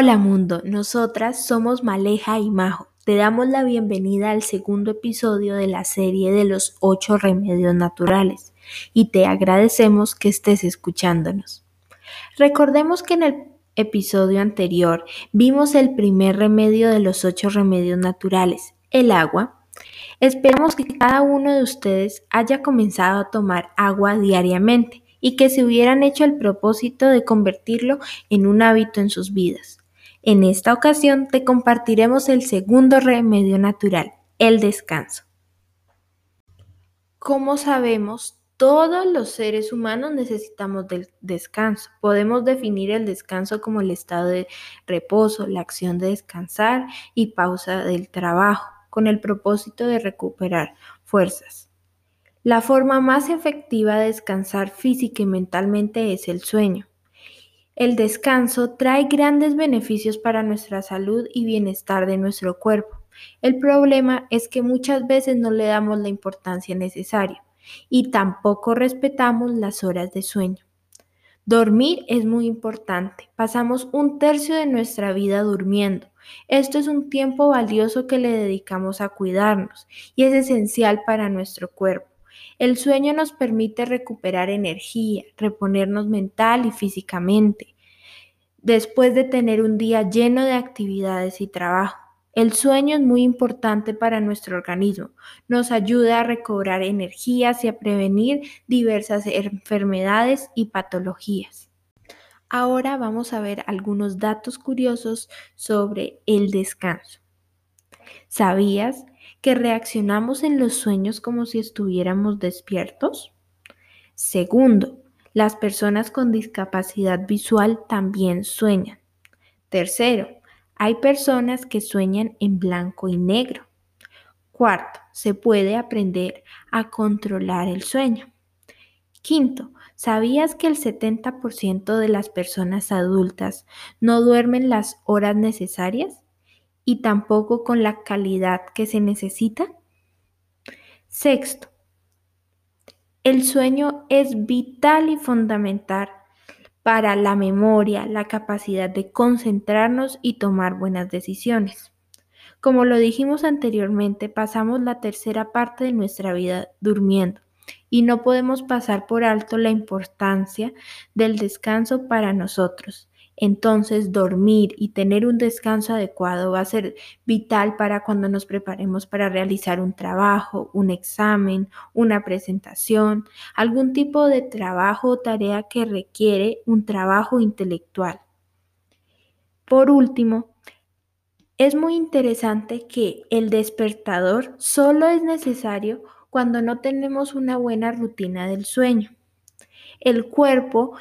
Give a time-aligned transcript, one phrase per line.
[0.00, 2.86] Hola mundo, nosotras somos Maleja y Majo.
[3.04, 8.54] Te damos la bienvenida al segundo episodio de la serie de los ocho remedios naturales
[8.94, 11.64] y te agradecemos que estés escuchándonos.
[12.36, 13.34] Recordemos que en el
[13.74, 19.64] episodio anterior vimos el primer remedio de los ocho remedios naturales, el agua.
[20.20, 25.64] Esperamos que cada uno de ustedes haya comenzado a tomar agua diariamente y que se
[25.64, 27.98] hubieran hecho el propósito de convertirlo
[28.30, 29.78] en un hábito en sus vidas.
[30.22, 35.24] En esta ocasión te compartiremos el segundo remedio natural, el descanso.
[37.18, 41.90] Como sabemos, todos los seres humanos necesitamos del descanso.
[42.00, 44.48] Podemos definir el descanso como el estado de
[44.84, 50.74] reposo, la acción de descansar y pausa del trabajo, con el propósito de recuperar
[51.04, 51.70] fuerzas.
[52.42, 56.88] La forma más efectiva de descansar física y mentalmente es el sueño.
[57.78, 63.04] El descanso trae grandes beneficios para nuestra salud y bienestar de nuestro cuerpo.
[63.40, 67.44] El problema es que muchas veces no le damos la importancia necesaria
[67.88, 70.64] y tampoco respetamos las horas de sueño.
[71.44, 73.30] Dormir es muy importante.
[73.36, 76.08] Pasamos un tercio de nuestra vida durmiendo.
[76.48, 81.70] Esto es un tiempo valioso que le dedicamos a cuidarnos y es esencial para nuestro
[81.70, 82.07] cuerpo.
[82.58, 87.76] El sueño nos permite recuperar energía, reponernos mental y físicamente,
[88.58, 91.98] después de tener un día lleno de actividades y trabajo.
[92.32, 95.10] El sueño es muy importante para nuestro organismo.
[95.46, 101.70] Nos ayuda a recobrar energías y a prevenir diversas enfermedades y patologías.
[102.48, 107.20] Ahora vamos a ver algunos datos curiosos sobre el descanso.
[108.28, 109.04] ¿Sabías
[109.40, 113.32] que reaccionamos en los sueños como si estuviéramos despiertos?
[114.14, 118.98] Segundo, las personas con discapacidad visual también sueñan.
[119.68, 120.28] Tercero,
[120.74, 123.68] hay personas que sueñan en blanco y negro.
[124.50, 126.42] Cuarto, se puede aprender
[126.72, 128.32] a controlar el sueño.
[129.22, 133.66] Quinto, ¿sabías que el 70% de las personas adultas
[134.00, 136.22] no duermen las horas necesarias?
[136.88, 139.66] Y tampoco con la calidad que se necesita?
[141.06, 141.68] Sexto,
[143.24, 146.08] el sueño es vital y fundamental
[146.82, 151.92] para la memoria, la capacidad de concentrarnos y tomar buenas decisiones.
[152.62, 157.42] Como lo dijimos anteriormente, pasamos la tercera parte de nuestra vida durmiendo
[157.90, 160.72] y no podemos pasar por alto la importancia
[161.12, 163.07] del descanso para nosotros.
[163.40, 169.06] Entonces, dormir y tener un descanso adecuado va a ser vital para cuando nos preparemos
[169.06, 175.84] para realizar un trabajo, un examen, una presentación, algún tipo de trabajo o tarea que
[175.84, 178.20] requiere un trabajo intelectual.
[179.66, 180.48] Por último,
[181.58, 188.48] es muy interesante que el despertador solo es necesario cuando no tenemos una buena rutina
[188.48, 189.10] del sueño.
[190.00, 190.94] El cuerpo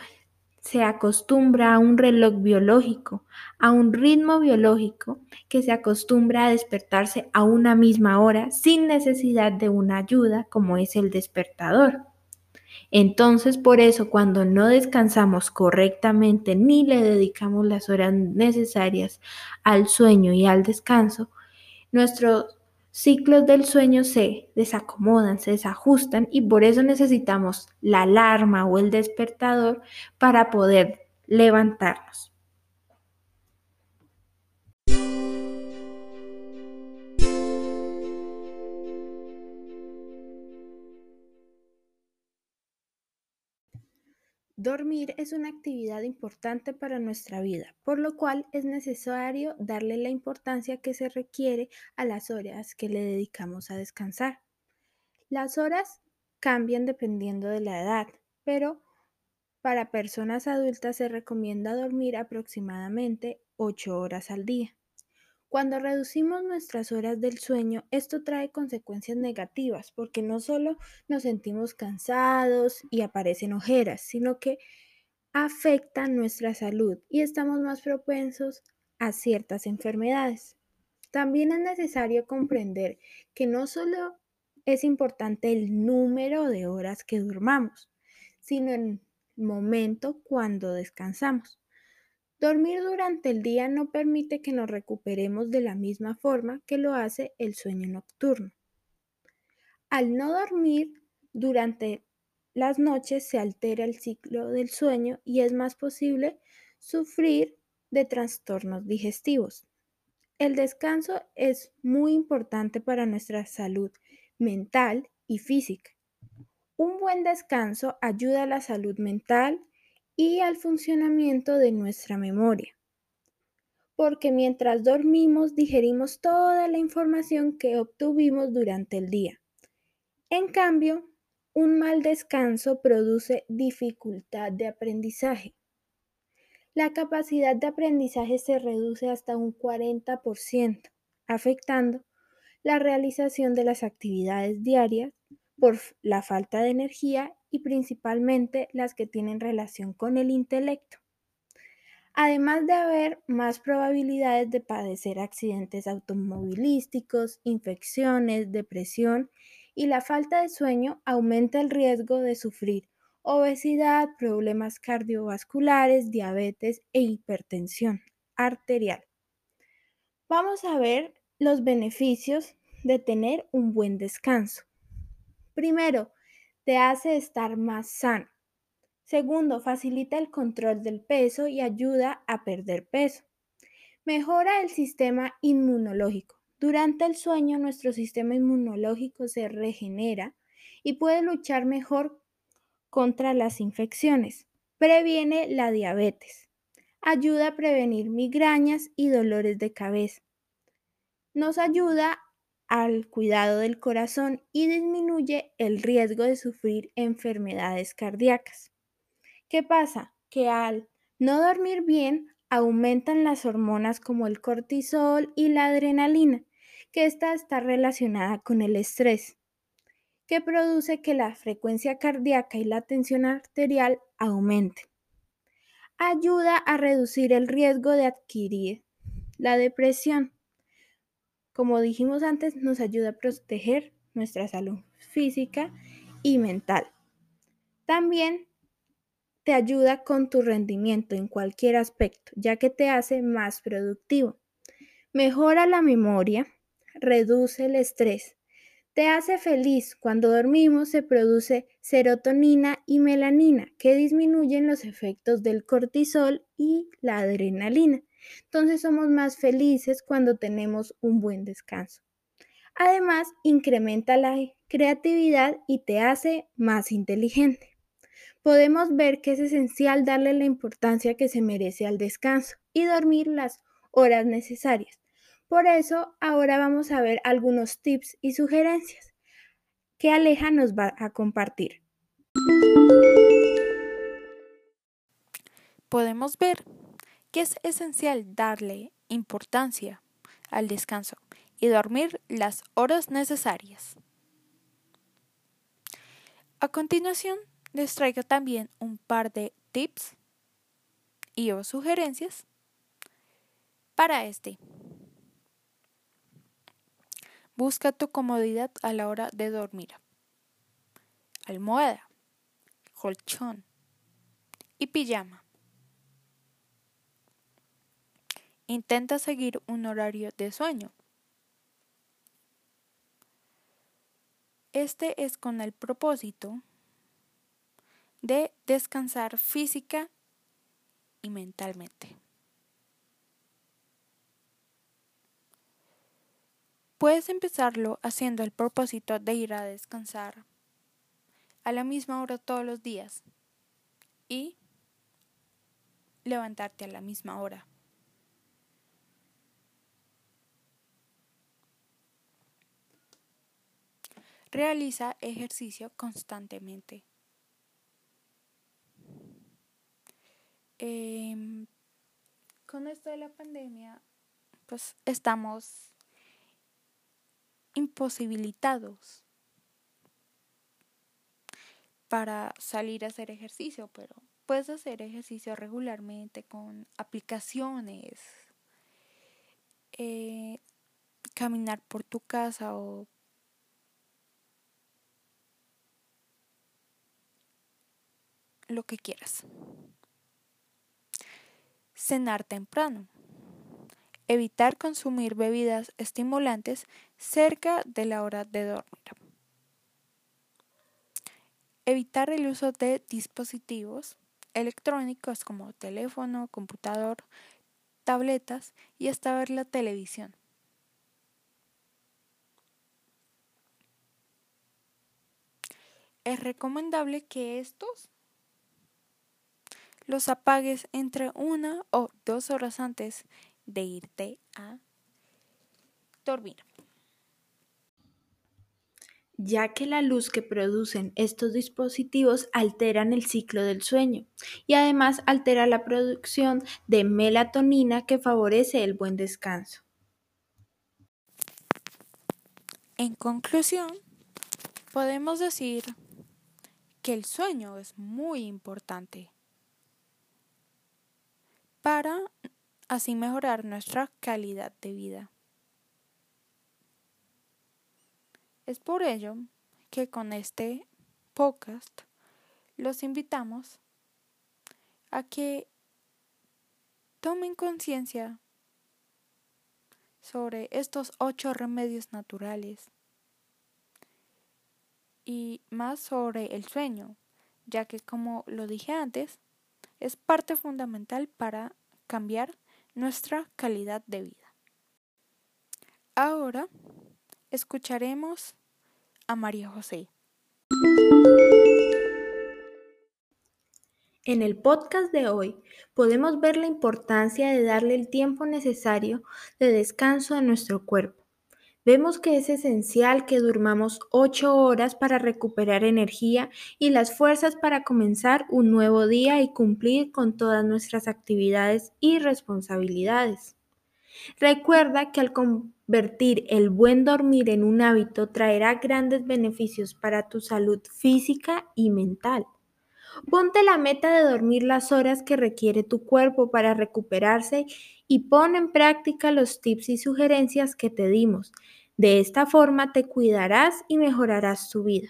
[0.68, 3.24] se acostumbra a un reloj biológico,
[3.58, 9.54] a un ritmo biológico que se acostumbra a despertarse a una misma hora sin necesidad
[9.54, 12.02] de una ayuda como es el despertador.
[12.92, 19.22] Entonces, por eso, cuando no descansamos correctamente ni le dedicamos las horas necesarias
[19.64, 21.30] al sueño y al descanso,
[21.94, 22.48] nuestro
[22.98, 28.90] ciclos del sueño se desacomodan, se desajustan y por eso necesitamos la alarma o el
[28.90, 29.84] despertador
[30.18, 32.34] para poder levantarnos.
[44.68, 50.10] Dormir es una actividad importante para nuestra vida, por lo cual es necesario darle la
[50.10, 54.42] importancia que se requiere a las horas que le dedicamos a descansar.
[55.30, 56.02] Las horas
[56.42, 58.08] cambian dependiendo de la edad,
[58.44, 58.84] pero
[59.62, 64.77] para personas adultas se recomienda dormir aproximadamente 8 horas al día.
[65.58, 70.78] Cuando reducimos nuestras horas del sueño, esto trae consecuencias negativas porque no solo
[71.08, 74.60] nos sentimos cansados y aparecen ojeras, sino que
[75.34, 78.62] afecta nuestra salud y estamos más propensos
[79.00, 80.58] a ciertas enfermedades.
[81.10, 83.00] También es necesario comprender
[83.34, 84.16] que no solo
[84.64, 87.90] es importante el número de horas que durmamos,
[88.42, 89.00] sino el
[89.36, 91.60] momento cuando descansamos.
[92.40, 96.94] Dormir durante el día no permite que nos recuperemos de la misma forma que lo
[96.94, 98.52] hace el sueño nocturno.
[99.90, 101.02] Al no dormir
[101.34, 102.04] durante
[102.54, 106.40] las noches se altera el ciclo del sueño y es más posible
[106.78, 107.58] sufrir
[107.90, 109.68] de trastornos digestivos.
[110.38, 113.92] El descanso es muy importante para nuestra salud
[114.38, 115.92] mental y física.
[116.76, 119.60] Un buen descanso ayuda a la salud mental
[120.18, 122.78] y al funcionamiento de nuestra memoria
[123.98, 129.42] porque mientras dormimos digerimos toda la información que obtuvimos durante el día.
[130.30, 131.10] En cambio,
[131.54, 135.56] un mal descanso produce dificultad de aprendizaje.
[136.76, 140.92] La capacidad de aprendizaje se reduce hasta un 40%,
[141.26, 142.06] afectando
[142.62, 145.12] la realización de las actividades diarias
[145.60, 151.00] por la falta de energía y principalmente las que tienen relación con el intelecto
[152.20, 159.30] además de haber más probabilidades de padecer accidentes automovilísticos, infecciones, depresión
[159.76, 162.90] y la falta de sueño aumenta el riesgo de sufrir
[163.22, 168.02] obesidad, problemas cardiovasculares, diabetes e hipertensión
[168.36, 169.04] arterial.
[170.28, 174.64] Vamos a ver los beneficios de tener un buen descanso.
[175.54, 176.10] Primero,
[176.68, 178.28] te hace estar más sano.
[179.06, 183.24] Segundo, facilita el control del peso y ayuda a perder peso.
[184.04, 186.42] Mejora el sistema inmunológico.
[186.60, 190.36] Durante el sueño nuestro sistema inmunológico se regenera
[190.84, 192.22] y puede luchar mejor
[192.90, 194.46] contra las infecciones.
[194.78, 196.50] Previene la diabetes.
[197.00, 200.22] Ayuda a prevenir migrañas y dolores de cabeza.
[201.34, 202.20] Nos ayuda
[202.68, 208.72] al cuidado del corazón y disminuye el riesgo de sufrir enfermedades cardíacas.
[209.50, 210.14] ¿Qué pasa?
[210.30, 210.88] Que al
[211.20, 216.44] no dormir bien aumentan las hormonas como el cortisol y la adrenalina,
[216.92, 219.38] que esta está relacionada con el estrés,
[220.28, 224.86] que produce que la frecuencia cardíaca y la tensión arterial aumenten.
[225.98, 228.84] Ayuda a reducir el riesgo de adquirir
[229.38, 230.34] la depresión.
[231.58, 235.74] Como dijimos antes, nos ayuda a proteger nuestra salud física
[236.22, 236.86] y mental.
[237.88, 238.48] También
[239.44, 244.38] te ayuda con tu rendimiento en cualquier aspecto, ya que te hace más productivo.
[245.14, 246.46] Mejora la memoria,
[246.94, 248.38] reduce el estrés,
[248.94, 249.96] te hace feliz.
[249.96, 257.18] Cuando dormimos se produce serotonina y melanina, que disminuyen los efectos del cortisol y la
[257.18, 258.04] adrenalina.
[258.46, 262.02] Entonces somos más felices cuando tenemos un buen descanso.
[262.76, 267.78] Además, incrementa la creatividad y te hace más inteligente
[268.48, 273.28] podemos ver que es esencial darle la importancia que se merece al descanso y dormir
[273.28, 273.60] las
[273.92, 275.02] horas necesarias.
[275.50, 279.14] Por eso, ahora vamos a ver algunos tips y sugerencias
[279.98, 281.82] que Aleja nos va a compartir.
[285.90, 286.64] Podemos ver
[287.32, 290.02] que es esencial darle importancia
[290.50, 291.18] al descanso
[291.60, 293.96] y dormir las horas necesarias.
[296.60, 297.38] A continuación,
[297.74, 300.16] les traigo también un par de tips
[301.36, 302.46] y o sugerencias
[303.96, 304.58] para este.
[307.56, 309.90] Busca tu comodidad a la hora de dormir.
[311.46, 312.08] Almohada,
[312.94, 313.64] colchón
[314.78, 315.47] y pijama.
[318.68, 320.92] Intenta seguir un horario de sueño.
[324.74, 326.62] Este es con el propósito
[328.22, 330.10] de descansar física
[331.22, 332.18] y mentalmente.
[336.98, 340.44] Puedes empezarlo haciendo el propósito de ir a descansar
[341.64, 343.24] a la misma hora todos los días
[344.28, 344.58] y
[346.26, 347.66] levantarte a la misma hora.
[354.52, 357.04] Realiza ejercicio constantemente.
[360.80, 361.68] Em,
[362.66, 364.02] con esto de la pandemia,
[364.68, 365.92] pues estamos
[367.74, 369.24] imposibilitados
[372.08, 378.20] para salir a hacer ejercicio, pero puedes hacer ejercicio regularmente con aplicaciones,
[379.98, 380.60] eh,
[381.34, 383.08] caminar por tu casa o
[388.78, 389.44] lo que quieras.
[391.96, 393.08] Cenar temprano.
[394.28, 396.86] Evitar consumir bebidas estimulantes
[397.18, 399.10] cerca de la hora de dormir.
[401.86, 404.16] Evitar el uso de dispositivos
[404.54, 407.18] electrónicos como teléfono, computador,
[408.04, 410.36] tabletas y hasta ver la televisión.
[416.26, 418.10] Es recomendable que estos
[420.08, 423.26] los apagues entre una o dos horas antes
[423.66, 424.80] de irte a
[426.26, 426.58] dormir
[429.38, 434.26] ya que la luz que producen estos dispositivos alteran el ciclo del sueño
[434.66, 439.84] y además altera la producción de melatonina que favorece el buen descanso.
[442.98, 443.92] En conclusión,
[444.92, 445.84] podemos decir
[447.04, 449.30] que el sueño es muy importante
[451.88, 452.22] para
[452.90, 455.32] así mejorar nuestra calidad de vida.
[458.66, 459.38] Es por ello
[459.90, 460.86] que con este
[461.34, 462.02] podcast
[462.76, 463.80] los invitamos
[465.12, 465.70] a que
[467.22, 468.38] tomen conciencia
[470.20, 472.92] sobre estos ocho remedios naturales
[475.24, 477.16] y más sobre el sueño,
[477.66, 479.40] ya que como lo dije antes,
[480.00, 481.76] es parte fundamental para
[482.08, 482.58] cambiar
[482.96, 484.54] nuestra calidad de vida.
[486.16, 486.68] Ahora
[487.52, 488.56] escucharemos
[489.28, 490.10] a María José.
[494.26, 495.56] En el podcast de hoy
[495.94, 499.24] podemos ver la importancia de darle el tiempo necesario
[499.60, 501.27] de descanso a nuestro cuerpo.
[501.88, 507.86] Vemos que es esencial que durmamos 8 horas para recuperar energía y las fuerzas para
[507.86, 513.56] comenzar un nuevo día y cumplir con todas nuestras actividades y responsabilidades.
[514.38, 520.42] Recuerda que al convertir el buen dormir en un hábito traerá grandes beneficios para tu
[520.42, 522.48] salud física y mental.
[523.30, 527.66] Ponte la meta de dormir las horas que requiere tu cuerpo para recuperarse
[528.08, 531.52] y pon en práctica los tips y sugerencias que te dimos.
[531.98, 535.10] De esta forma te cuidarás y mejorarás tu vida.